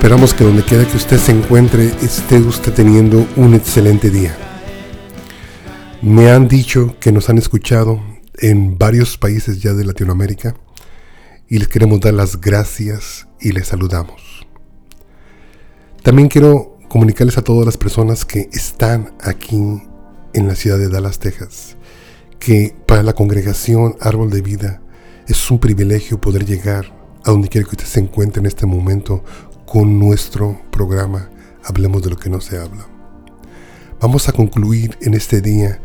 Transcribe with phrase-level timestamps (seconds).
[0.00, 4.34] Esperamos que donde quiera que usted se encuentre esté usted teniendo un excelente día.
[6.00, 8.02] Me han dicho que nos han escuchado
[8.38, 10.54] en varios países ya de Latinoamérica
[11.50, 14.46] y les queremos dar las gracias y les saludamos.
[16.02, 19.82] También quiero comunicarles a todas las personas que están aquí
[20.32, 21.76] en la ciudad de Dallas, Texas,
[22.38, 24.80] que para la congregación Árbol de Vida
[25.28, 29.22] es un privilegio poder llegar a donde quiera que usted se encuentre en este momento
[29.70, 31.30] con nuestro programa
[31.62, 32.88] Hablemos de lo que no se habla.
[34.00, 35.80] Vamos a concluir en este día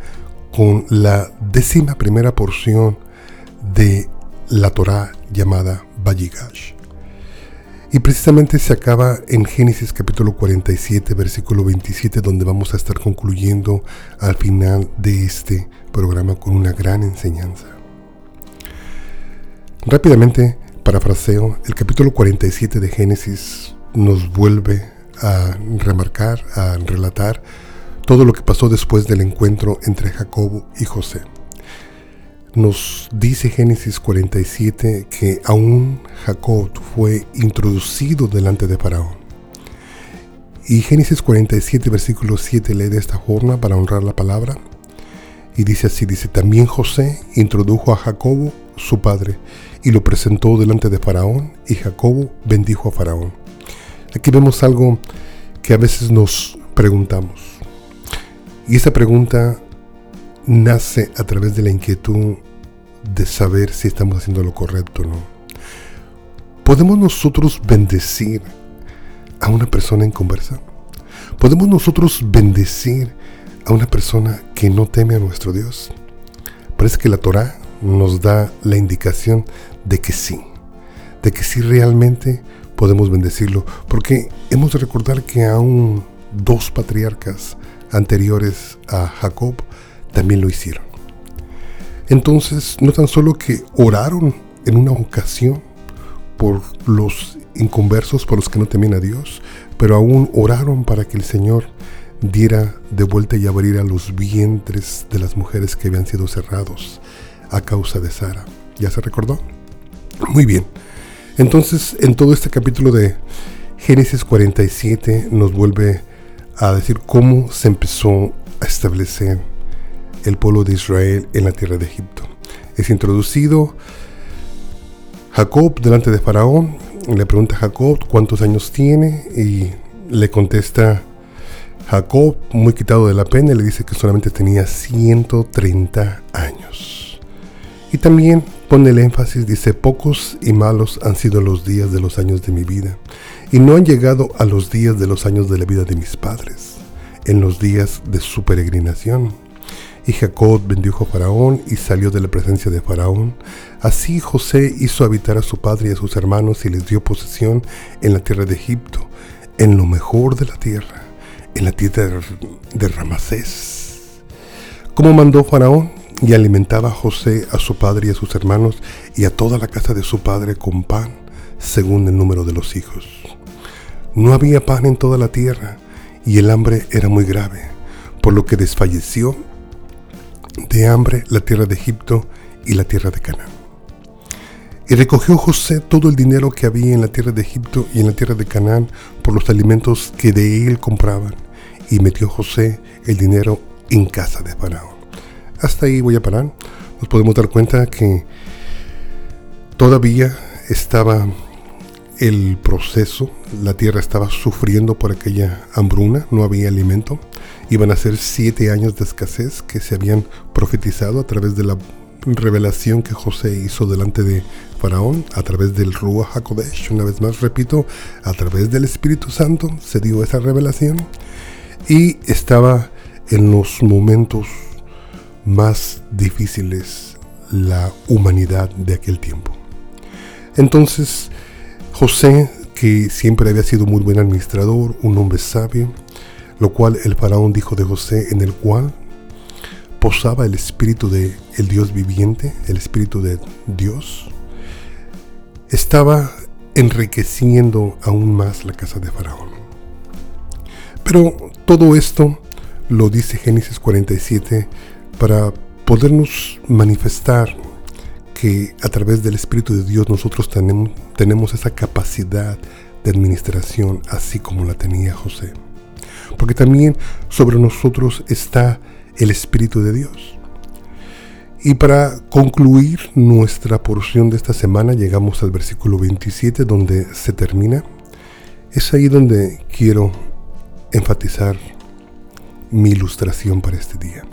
[0.51, 2.97] con la décima primera porción
[3.75, 4.09] de
[4.49, 6.73] la Torá llamada Vayigash.
[7.91, 13.83] Y precisamente se acaba en Génesis capítulo 47, versículo 27, donde vamos a estar concluyendo
[14.19, 17.67] al final de este programa con una gran enseñanza.
[19.85, 23.64] Rápidamente, parafraseo, el capítulo 47 de Génesis
[23.95, 27.41] nos vuelve a remarcar, a relatar
[28.05, 31.21] todo lo que pasó después del encuentro entre Jacobo y José.
[32.53, 39.25] Nos dice Génesis 47 que aún Jacob fue introducido delante de Faraón.
[40.67, 44.57] Y Génesis 47, versículo 7 lee de esta forma para honrar la palabra.
[45.57, 49.37] Y dice así, dice, también José introdujo a Jacobo, su padre,
[49.83, 53.44] y lo presentó delante de Faraón, y Jacobo bendijo a Faraón.
[54.15, 54.97] Aquí vemos algo
[55.61, 57.41] que a veces nos preguntamos.
[58.65, 59.59] Y esa pregunta
[60.47, 62.37] nace a través de la inquietud
[63.13, 65.17] de saber si estamos haciendo lo correcto o no.
[66.63, 68.41] ¿Podemos nosotros bendecir
[69.41, 70.61] a una persona en conversa?
[71.37, 73.13] ¿Podemos nosotros bendecir
[73.65, 75.91] a una persona que no teme a nuestro Dios?
[76.77, 79.43] Parece que la Torah nos da la indicación
[79.83, 80.39] de que sí,
[81.21, 82.41] de que sí realmente
[82.75, 87.57] podemos bendecirlo, porque hemos de recordar que aún dos patriarcas
[87.91, 89.55] anteriores a Jacob
[90.11, 90.83] también lo hicieron.
[92.07, 94.35] Entonces, no tan solo que oraron
[94.65, 95.61] en una ocasión
[96.37, 99.41] por los inconversos, por los que no temían a Dios,
[99.77, 101.65] pero aún oraron para que el Señor
[102.21, 107.01] diera de vuelta y abriera los vientres de las mujeres que habían sido cerrados
[107.49, 108.45] a causa de Sara.
[108.77, 109.39] ¿Ya se recordó?
[110.29, 110.65] Muy bien.
[111.37, 113.15] Entonces, en todo este capítulo de
[113.77, 116.01] Génesis 47 nos vuelve
[116.55, 118.31] a decir cómo se empezó
[118.61, 119.41] a establecer
[120.23, 122.23] el pueblo de Israel en la tierra de Egipto.
[122.77, 123.75] Es introducido
[125.33, 126.77] Jacob delante de Faraón,
[127.13, 129.71] le pregunta a Jacob cuántos años tiene y
[130.09, 131.03] le contesta
[131.89, 137.04] Jacob, muy quitado de la pena, le dice que solamente tenía 130 años.
[137.95, 142.19] Y también pone el énfasis, dice, pocos y malos han sido los días de los
[142.19, 142.97] años de mi vida,
[143.53, 146.17] y no han llegado a los días de los años de la vida de mis
[146.17, 146.75] padres,
[147.23, 149.31] en los días de su peregrinación
[150.05, 153.33] y Jacob bendijo a Faraón y salió de la presencia de Faraón.
[153.79, 157.63] Así José hizo habitar a su padre y a sus hermanos y les dio posesión
[158.01, 159.07] en la tierra de Egipto,
[159.57, 161.03] en lo mejor de la tierra,
[161.55, 162.19] en la tierra
[162.73, 164.19] de Ramasés.
[164.93, 168.81] Como mandó Faraón, y alimentaba a José, a su padre y a sus hermanos,
[169.15, 171.15] y a toda la casa de su padre con pan,
[171.59, 173.05] según el número de los hijos.
[174.13, 175.77] No había pan en toda la tierra,
[176.25, 177.61] y el hambre era muy grave,
[178.21, 179.35] por lo que desfalleció
[180.69, 182.25] de hambre la tierra de Egipto
[182.65, 183.49] y la tierra de Canaán.
[184.87, 188.07] Y recogió José todo el dinero que había en la tierra de Egipto y en
[188.07, 188.87] la tierra de Canaán
[189.21, 191.35] por los alimentos que de él compraban,
[191.89, 193.59] y metió José el dinero
[193.89, 194.94] en casa de Faraón.
[195.65, 196.53] Hasta ahí voy a parar.
[196.99, 198.23] Nos podemos dar cuenta que
[199.77, 200.37] todavía
[200.69, 201.27] estaba
[202.19, 203.31] el proceso,
[203.63, 207.19] la tierra estaba sufriendo por aquella hambruna, no había alimento.
[207.71, 210.23] Iban a ser siete años de escasez que se habían
[210.53, 211.79] profetizado a través de la
[212.27, 214.43] revelación que José hizo delante de
[214.79, 216.91] Faraón, a través del Ruach HaKodesh.
[216.91, 217.87] Una vez más, repito,
[218.23, 220.97] a través del Espíritu Santo se dio esa revelación
[221.89, 222.91] y estaba
[223.31, 224.45] en los momentos
[225.45, 227.17] más difíciles
[227.51, 229.51] la humanidad de aquel tiempo.
[230.57, 231.29] Entonces,
[231.93, 235.91] José, que siempre había sido muy buen administrador, un hombre sabio,
[236.59, 238.93] lo cual el faraón dijo de José, en el cual
[239.99, 244.29] posaba el espíritu de el Dios viviente, el espíritu de Dios,
[245.69, 246.31] estaba
[246.75, 249.49] enriqueciendo aún más la casa de Faraón.
[251.03, 252.39] Pero todo esto
[252.89, 254.67] lo dice Génesis 47
[255.17, 255.53] para
[255.85, 257.55] podernos manifestar
[258.33, 262.57] que a través del Espíritu de Dios nosotros tenemos, esa capacidad
[263.03, 265.53] de administración así como la tenía José.
[266.37, 266.97] Porque también
[267.29, 268.79] sobre nosotros está
[269.17, 270.37] el Espíritu de Dios.
[271.63, 277.83] Y para concluir nuestra porción de esta semana llegamos al versículo 27 donde se termina.
[278.71, 280.11] Es ahí donde quiero
[280.91, 281.57] enfatizar
[282.69, 284.23] mi ilustración para este día.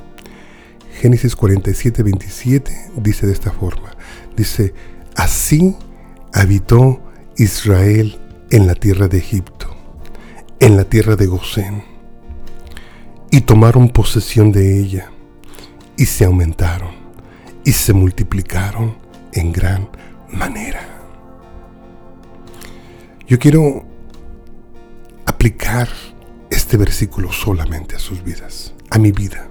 [1.01, 3.91] Génesis 47, 27 dice de esta forma.
[4.37, 4.75] Dice,
[5.17, 5.77] así
[6.33, 7.03] habitó
[7.37, 8.19] Israel
[8.51, 9.75] en la tierra de Egipto,
[10.61, 11.83] en la tierra de Gosén,
[13.31, 15.11] y tomaron posesión de ella,
[15.97, 16.93] y se aumentaron,
[17.65, 18.97] y se multiplicaron
[19.33, 19.89] en gran
[20.29, 20.81] manera.
[23.27, 23.85] Yo quiero
[25.25, 25.89] aplicar
[26.51, 29.49] este versículo solamente a sus vidas, a mi vida.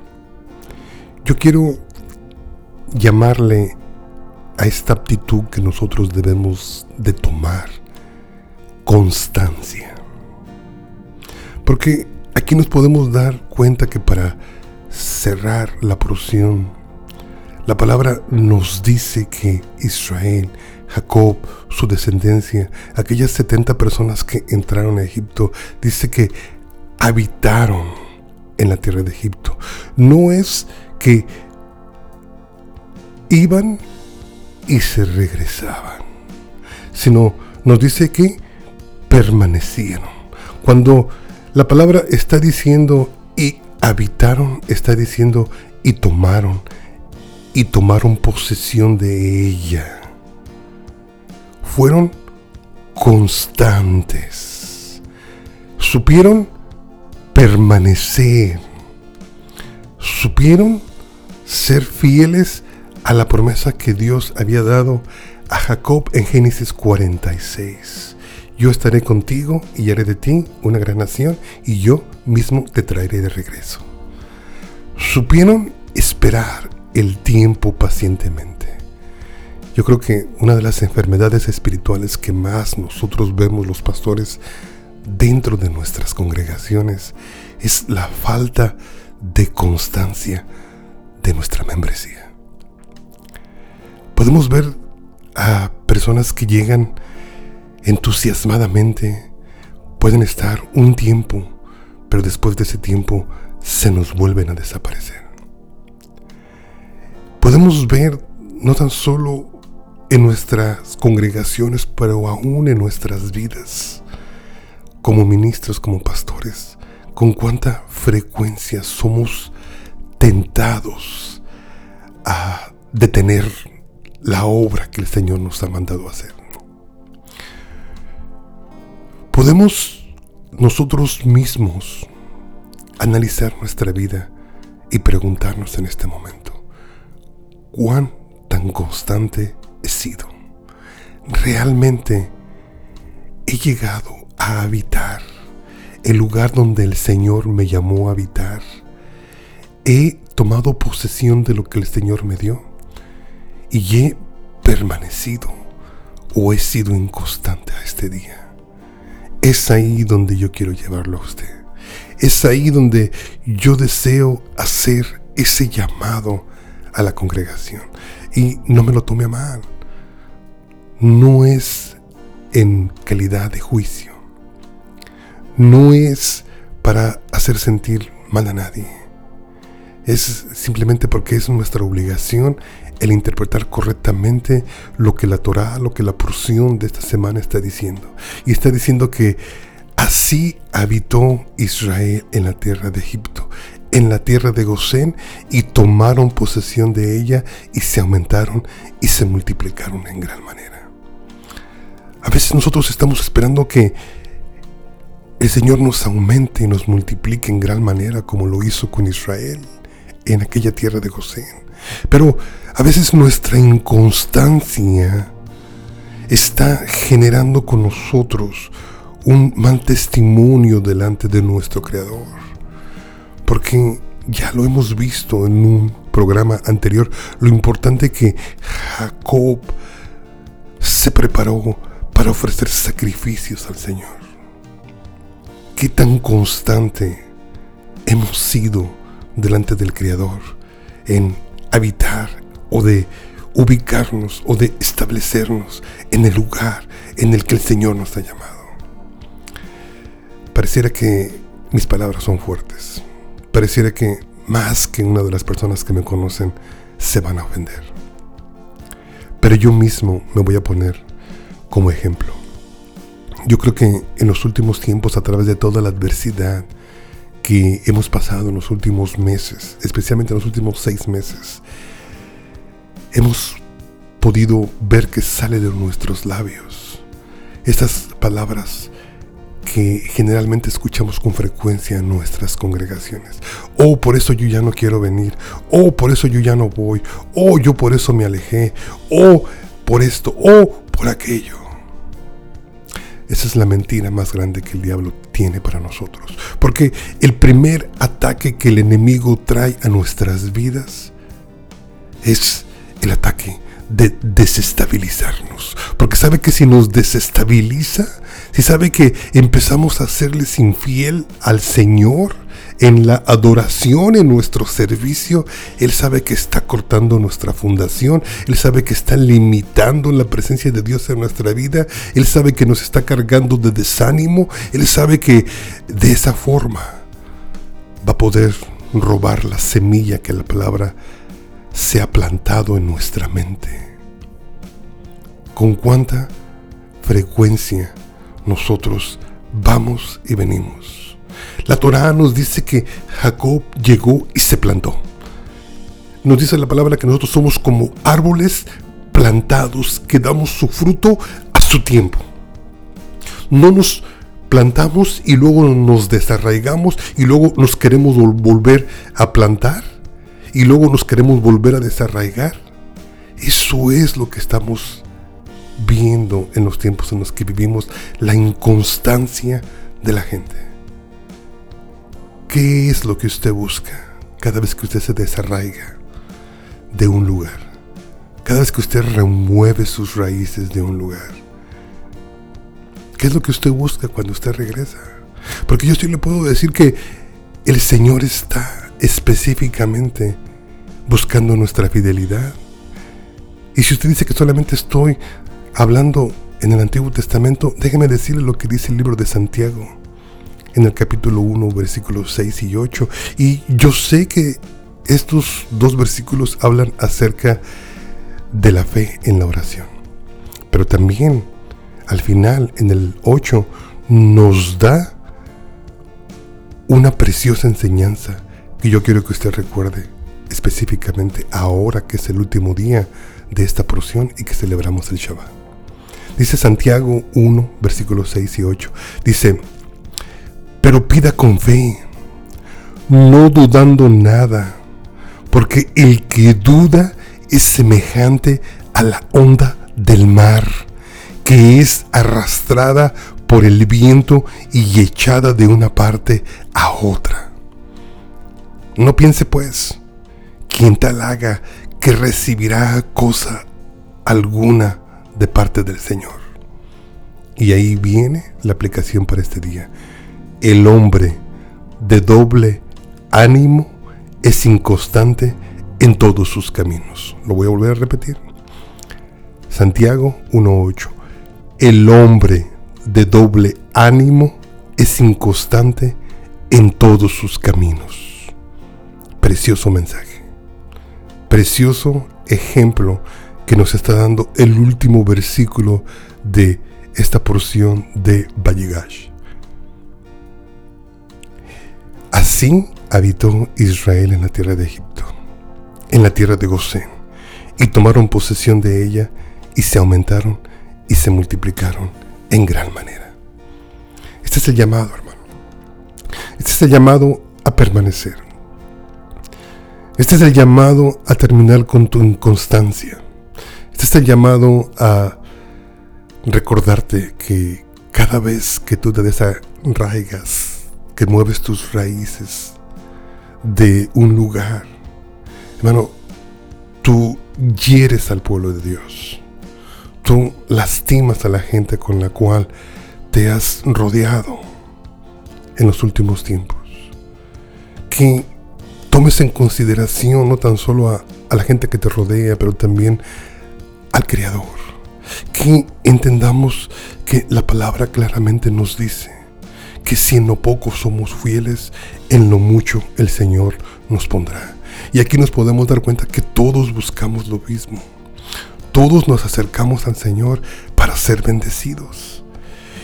[1.23, 1.77] Yo quiero
[2.93, 3.77] llamarle
[4.57, 7.69] a esta aptitud que nosotros debemos de tomar
[8.83, 9.95] constancia.
[11.63, 14.35] Porque aquí nos podemos dar cuenta que para
[14.89, 16.69] cerrar la porción,
[17.67, 20.49] la palabra nos dice que Israel,
[20.87, 21.37] Jacob,
[21.69, 25.51] su descendencia, aquellas 70 personas que entraron a Egipto,
[25.81, 26.29] dice que
[26.99, 27.85] habitaron
[28.57, 29.57] en la tierra de Egipto.
[29.95, 30.67] No es
[31.01, 31.25] que
[33.29, 33.79] iban
[34.67, 36.01] y se regresaban,
[36.93, 37.33] sino
[37.63, 38.37] nos dice que
[39.09, 40.09] permanecieron.
[40.61, 41.09] Cuando
[41.53, 45.49] la palabra está diciendo y habitaron, está diciendo
[45.83, 46.61] y tomaron,
[47.53, 50.01] y tomaron posesión de ella.
[51.63, 52.11] Fueron
[52.93, 54.51] constantes.
[55.77, 56.47] Supieron
[57.33, 58.59] permanecer.
[59.97, 60.81] Supieron
[61.51, 62.63] ser fieles
[63.03, 65.03] a la promesa que Dios había dado
[65.49, 68.15] a Jacob en Génesis 46.
[68.57, 73.19] Yo estaré contigo y haré de ti una gran nación y yo mismo te traeré
[73.19, 73.81] de regreso.
[74.95, 78.77] Supieron esperar el tiempo pacientemente.
[79.75, 84.39] Yo creo que una de las enfermedades espirituales que más nosotros vemos los pastores
[85.05, 87.13] dentro de nuestras congregaciones
[87.59, 88.77] es la falta
[89.19, 90.45] de constancia
[91.23, 92.31] de nuestra membresía.
[94.15, 94.65] Podemos ver
[95.35, 96.93] a personas que llegan
[97.83, 99.31] entusiasmadamente,
[99.99, 101.47] pueden estar un tiempo,
[102.09, 103.27] pero después de ese tiempo
[103.61, 105.21] se nos vuelven a desaparecer.
[107.39, 109.49] Podemos ver no tan solo
[110.09, 114.03] en nuestras congregaciones, pero aún en nuestras vidas,
[115.01, 116.77] como ministros, como pastores,
[117.13, 119.51] con cuánta frecuencia somos
[120.21, 121.41] tentados
[122.25, 123.43] a detener
[124.21, 126.31] la obra que el Señor nos ha mandado hacer.
[129.31, 130.13] Podemos
[130.51, 132.07] nosotros mismos
[132.99, 134.29] analizar nuestra vida
[134.91, 136.65] y preguntarnos en este momento,
[137.71, 138.13] ¿cuán
[138.47, 140.27] tan constante he sido?
[141.25, 142.29] ¿Realmente
[143.47, 145.23] he llegado a habitar
[146.03, 148.61] el lugar donde el Señor me llamó a habitar?
[149.93, 152.63] ¿He tomado posesión de lo que el Señor me dio?
[153.69, 154.17] ¿Y he
[154.63, 155.53] permanecido
[156.33, 158.53] o he sido inconstante a este día?
[159.41, 161.65] Es ahí donde yo quiero llevarlo a usted.
[162.19, 163.11] Es ahí donde
[163.45, 166.45] yo deseo hacer ese llamado
[166.93, 167.81] a la congregación.
[168.33, 169.61] Y no me lo tome a mal.
[171.01, 171.97] No es
[172.53, 174.13] en calidad de juicio.
[175.57, 176.45] No es
[176.81, 179.00] para hacer sentir mal a nadie.
[180.05, 182.57] Es simplemente porque es nuestra obligación
[183.01, 184.63] el interpretar correctamente
[184.97, 188.15] lo que la Torah, lo que la porción de esta semana está diciendo.
[188.45, 189.37] Y está diciendo que
[189.95, 193.49] así habitó Israel en la tierra de Egipto,
[193.91, 195.15] en la tierra de Gosén,
[195.49, 197.43] y tomaron posesión de ella
[197.73, 198.67] y se aumentaron
[199.01, 200.89] y se multiplicaron en gran manera.
[202.21, 203.95] A veces nosotros estamos esperando que
[205.39, 209.59] el Señor nos aumente y nos multiplique en gran manera como lo hizo con Israel
[210.25, 211.45] en aquella tierra de Gosén.
[212.09, 212.37] Pero
[212.75, 215.31] a veces nuestra inconstancia
[216.29, 218.71] está generando con nosotros
[219.25, 222.25] un mal testimonio delante de nuestro Creador.
[223.45, 227.09] Porque ya lo hemos visto en un programa anterior,
[227.39, 228.35] lo importante que
[228.97, 229.59] Jacob
[230.79, 231.77] se preparó
[232.13, 234.21] para ofrecer sacrificios al Señor.
[235.75, 237.25] Qué tan constante
[238.05, 239.00] hemos sido
[239.35, 240.39] delante del Creador
[241.05, 241.35] en
[241.71, 242.29] habitar
[242.69, 243.07] o de
[243.53, 246.83] ubicarnos o de establecernos en el lugar
[247.17, 248.61] en el que el Señor nos ha llamado.
[250.53, 251.31] pareciera que
[251.71, 253.01] mis palabras son fuertes.
[253.51, 256.53] Pareciera que más que una de las personas que me conocen
[256.97, 257.81] se van a ofender.
[259.39, 261.03] Pero yo mismo me voy a poner
[261.69, 262.33] como ejemplo.
[263.47, 266.65] Yo creo que en los últimos tiempos, a través de toda la adversidad
[267.43, 271.61] que hemos pasado en los últimos meses, especialmente en los últimos seis meses,
[273.13, 273.55] hemos
[274.19, 277.01] podido ver que sale de nuestros labios
[277.65, 278.89] estas palabras
[279.73, 283.37] que generalmente escuchamos con frecuencia en nuestras congregaciones.
[283.77, 285.33] Oh, por eso yo ya no quiero venir.
[285.69, 287.01] Oh, por eso yo ya no voy.
[287.33, 288.73] Oh, yo por eso me alejé.
[289.09, 289.43] Oh,
[289.85, 290.35] por esto.
[290.37, 291.60] Oh, por aquello.
[293.31, 296.37] Esa es la mentira más grande que el diablo tiene para nosotros.
[296.59, 301.13] Porque el primer ataque que el enemigo trae a nuestras vidas
[302.25, 302.65] es
[303.01, 303.57] el ataque
[303.87, 305.77] de desestabilizarnos.
[305.95, 308.05] Porque sabe que si nos desestabiliza,
[308.51, 312.35] si sabe que empezamos a serles infiel al Señor
[312.81, 315.45] en la adoración, en nuestro servicio,
[315.77, 320.81] Él sabe que está cortando nuestra fundación, Él sabe que está limitando la presencia de
[320.81, 321.85] Dios en nuestra vida,
[322.15, 325.45] Él sabe que nos está cargando de desánimo, Él sabe que
[325.87, 326.81] de esa forma
[328.05, 328.55] va a poder
[328.95, 330.95] robar la semilla que la palabra
[331.71, 333.69] se ha plantado en nuestra mente.
[335.53, 336.29] Con cuánta
[337.03, 337.93] frecuencia
[338.47, 339.19] nosotros
[339.53, 341.00] vamos y venimos.
[341.71, 342.83] La Torá nos dice que
[343.21, 344.99] Jacob llegó y se plantó.
[346.21, 348.65] Nos dice la palabra que nosotros somos como árboles
[349.13, 351.17] plantados que damos su fruto
[351.53, 352.19] a su tiempo.
[353.49, 354.03] No nos
[354.49, 359.85] plantamos y luego nos desarraigamos y luego nos queremos volver a plantar
[360.53, 362.57] y luego nos queremos volver a desarraigar.
[363.37, 365.03] Eso es lo que estamos
[365.87, 367.87] viendo en los tiempos en los que vivimos,
[368.19, 369.61] la inconstancia
[370.03, 370.70] de la gente.
[372.51, 375.95] ¿Qué es lo que usted busca cada vez que usted se desarraiga
[376.91, 377.57] de un lugar?
[378.43, 381.31] Cada vez que usted remueve sus raíces de un lugar.
[383.17, 384.97] ¿Qué es lo que usted busca cuando usted regresa?
[385.65, 386.93] Porque yo sí le puedo decir que
[387.65, 390.35] el Señor está específicamente
[391.07, 392.53] buscando nuestra fidelidad.
[393.77, 395.17] Y si usted dice que solamente estoy
[395.73, 400.00] hablando en el Antiguo Testamento, déjeme decirle lo que dice el libro de Santiago,
[400.75, 403.09] en el capítulo 1, versículos 6 y 8.
[403.37, 404.57] Y yo sé que
[405.05, 407.61] estos dos versículos hablan acerca
[408.51, 409.87] de la fe en la oración.
[410.69, 411.43] Pero también
[412.07, 413.65] al final, en el 8,
[414.09, 415.13] nos da
[416.87, 418.37] una preciosa enseñanza
[418.81, 420.09] que yo quiero que usted recuerde
[420.49, 423.07] específicamente ahora que es el último día
[423.49, 425.47] de esta porción y que celebramos el Shabbat.
[426.37, 428.91] Dice Santiago 1, versículos 6 y 8.
[429.23, 429.61] Dice,
[430.81, 431.99] pero pida con fe,
[433.09, 434.75] no dudando nada,
[435.49, 437.13] porque el que duda
[437.49, 438.61] es semejante
[438.93, 440.67] a la onda del mar,
[441.43, 443.13] que es arrastrada
[443.47, 447.51] por el viento y echada de una parte a otra.
[448.95, 449.99] No piense pues,
[450.67, 451.61] quien tal haga
[451.99, 453.65] que recibirá cosa
[454.25, 454.99] alguna
[455.37, 456.39] de parte del Señor.
[457.55, 459.89] Y ahí viene la aplicación para este día.
[460.61, 461.37] El hombre
[461.99, 462.81] de doble
[463.31, 463.91] ánimo
[464.43, 465.55] es inconstante
[465.99, 467.35] en todos sus caminos.
[467.45, 468.37] Lo voy a volver a repetir.
[469.69, 471.09] Santiago 1.8.
[471.79, 472.67] El hombre
[473.05, 474.57] de doble ánimo
[474.97, 476.15] es inconstante
[476.69, 478.31] en todos sus caminos
[479.41, 480.43] precioso mensaje,
[481.49, 483.21] precioso ejemplo
[483.65, 486.05] que nos está dando el último versículo
[486.43, 486.79] de
[487.15, 489.30] esta porción de Vallegash.
[492.41, 495.23] Así habitó Israel en la tierra de Egipto,
[496.09, 497.07] en la tierra de Gosén,
[497.77, 499.29] y tomaron posesión de ella
[499.75, 500.59] y se aumentaron
[501.07, 502.09] y se multiplicaron
[502.49, 503.35] en gran manera.
[504.43, 505.37] Este es el llamado, hermano.
[506.57, 508.37] Este es el llamado a permanecer.
[510.17, 513.21] Este es el llamado a terminar con tu inconstancia.
[513.91, 515.37] Este es el llamado a
[516.47, 520.70] recordarte que cada vez que tú te desarraigas,
[521.15, 522.73] que mueves tus raíces
[523.63, 524.83] de un lugar,
[525.77, 526.09] hermano,
[527.01, 527.37] tú
[527.85, 529.39] hieres al pueblo de Dios.
[530.23, 532.67] Tú lastimas a la gente con la cual
[533.31, 534.59] te has rodeado
[535.77, 536.77] en los últimos tiempos.
[538.09, 538.45] Que
[539.09, 543.21] tomes en consideración no tan solo a, la gente que te rodea, pero también
[544.11, 544.79] al Creador.
[545.51, 546.89] Que entendamos
[547.25, 549.40] que la palabra claramente nos dice
[550.11, 551.93] que si en lo poco somos fieles,
[552.27, 553.77] en lo mucho el Señor
[554.09, 554.75] nos pondrá.
[555.13, 558.03] Y aquí nos podemos dar cuenta que todos buscamos lo mismo.
[558.91, 560.61] Todos nos acercamos al Señor
[560.95, 562.43] para ser bendecidos.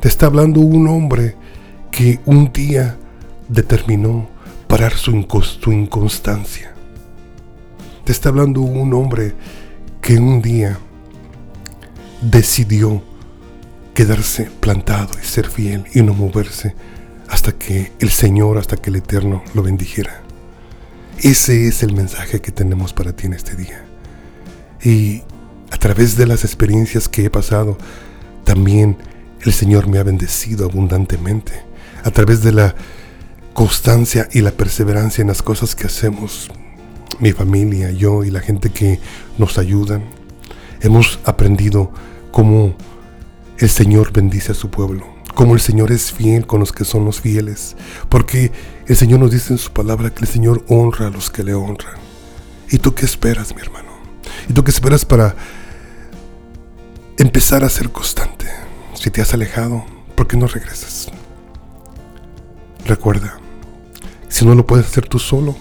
[0.01, 1.37] Te está hablando un hombre
[1.91, 2.99] que un día
[3.49, 4.29] determinó
[4.67, 5.13] parar su,
[5.73, 6.75] inconstancia.
[8.05, 9.35] Te está hablando un hombre
[10.01, 10.79] que un día
[12.31, 13.03] decidió
[13.95, 16.75] quedarse plantado y ser fiel y no moverse
[17.29, 20.23] hasta que el Señor, hasta que el Eterno lo bendijera.
[21.23, 23.85] Ese es el mensaje que tenemos para ti en este día.
[24.83, 25.23] Y
[25.71, 27.79] a través de las experiencias que he pasado,
[28.45, 28.97] también
[29.43, 31.53] el Señor me ha bendecido abundantemente.
[32.03, 32.75] A través de la
[33.55, 36.51] constancia y la perseverancia en las cosas que hacemos,
[37.21, 38.99] mi familia, yo y la gente que
[39.39, 40.03] nos ayudan,
[40.81, 41.93] hemos aprendido
[42.35, 42.75] cómo
[43.59, 47.05] el Señor bendice a su pueblo, cómo el Señor es fiel con los que son
[47.05, 47.77] los fieles,
[48.09, 48.51] porque
[48.89, 51.55] el Señor nos dice en su palabra que el Señor honra a los que le
[51.55, 51.95] honran.
[52.69, 53.91] ¿Y tú qué esperas, mi hermano?
[54.49, 55.37] ¿Y tú qué esperas para
[57.19, 58.47] empezar a ser constante?
[58.95, 59.85] Si te has alejado,
[60.17, 61.13] ¿por qué no regresas?
[62.85, 63.39] Recuerda,
[64.29, 65.55] si no lo puedes hacer tú solo,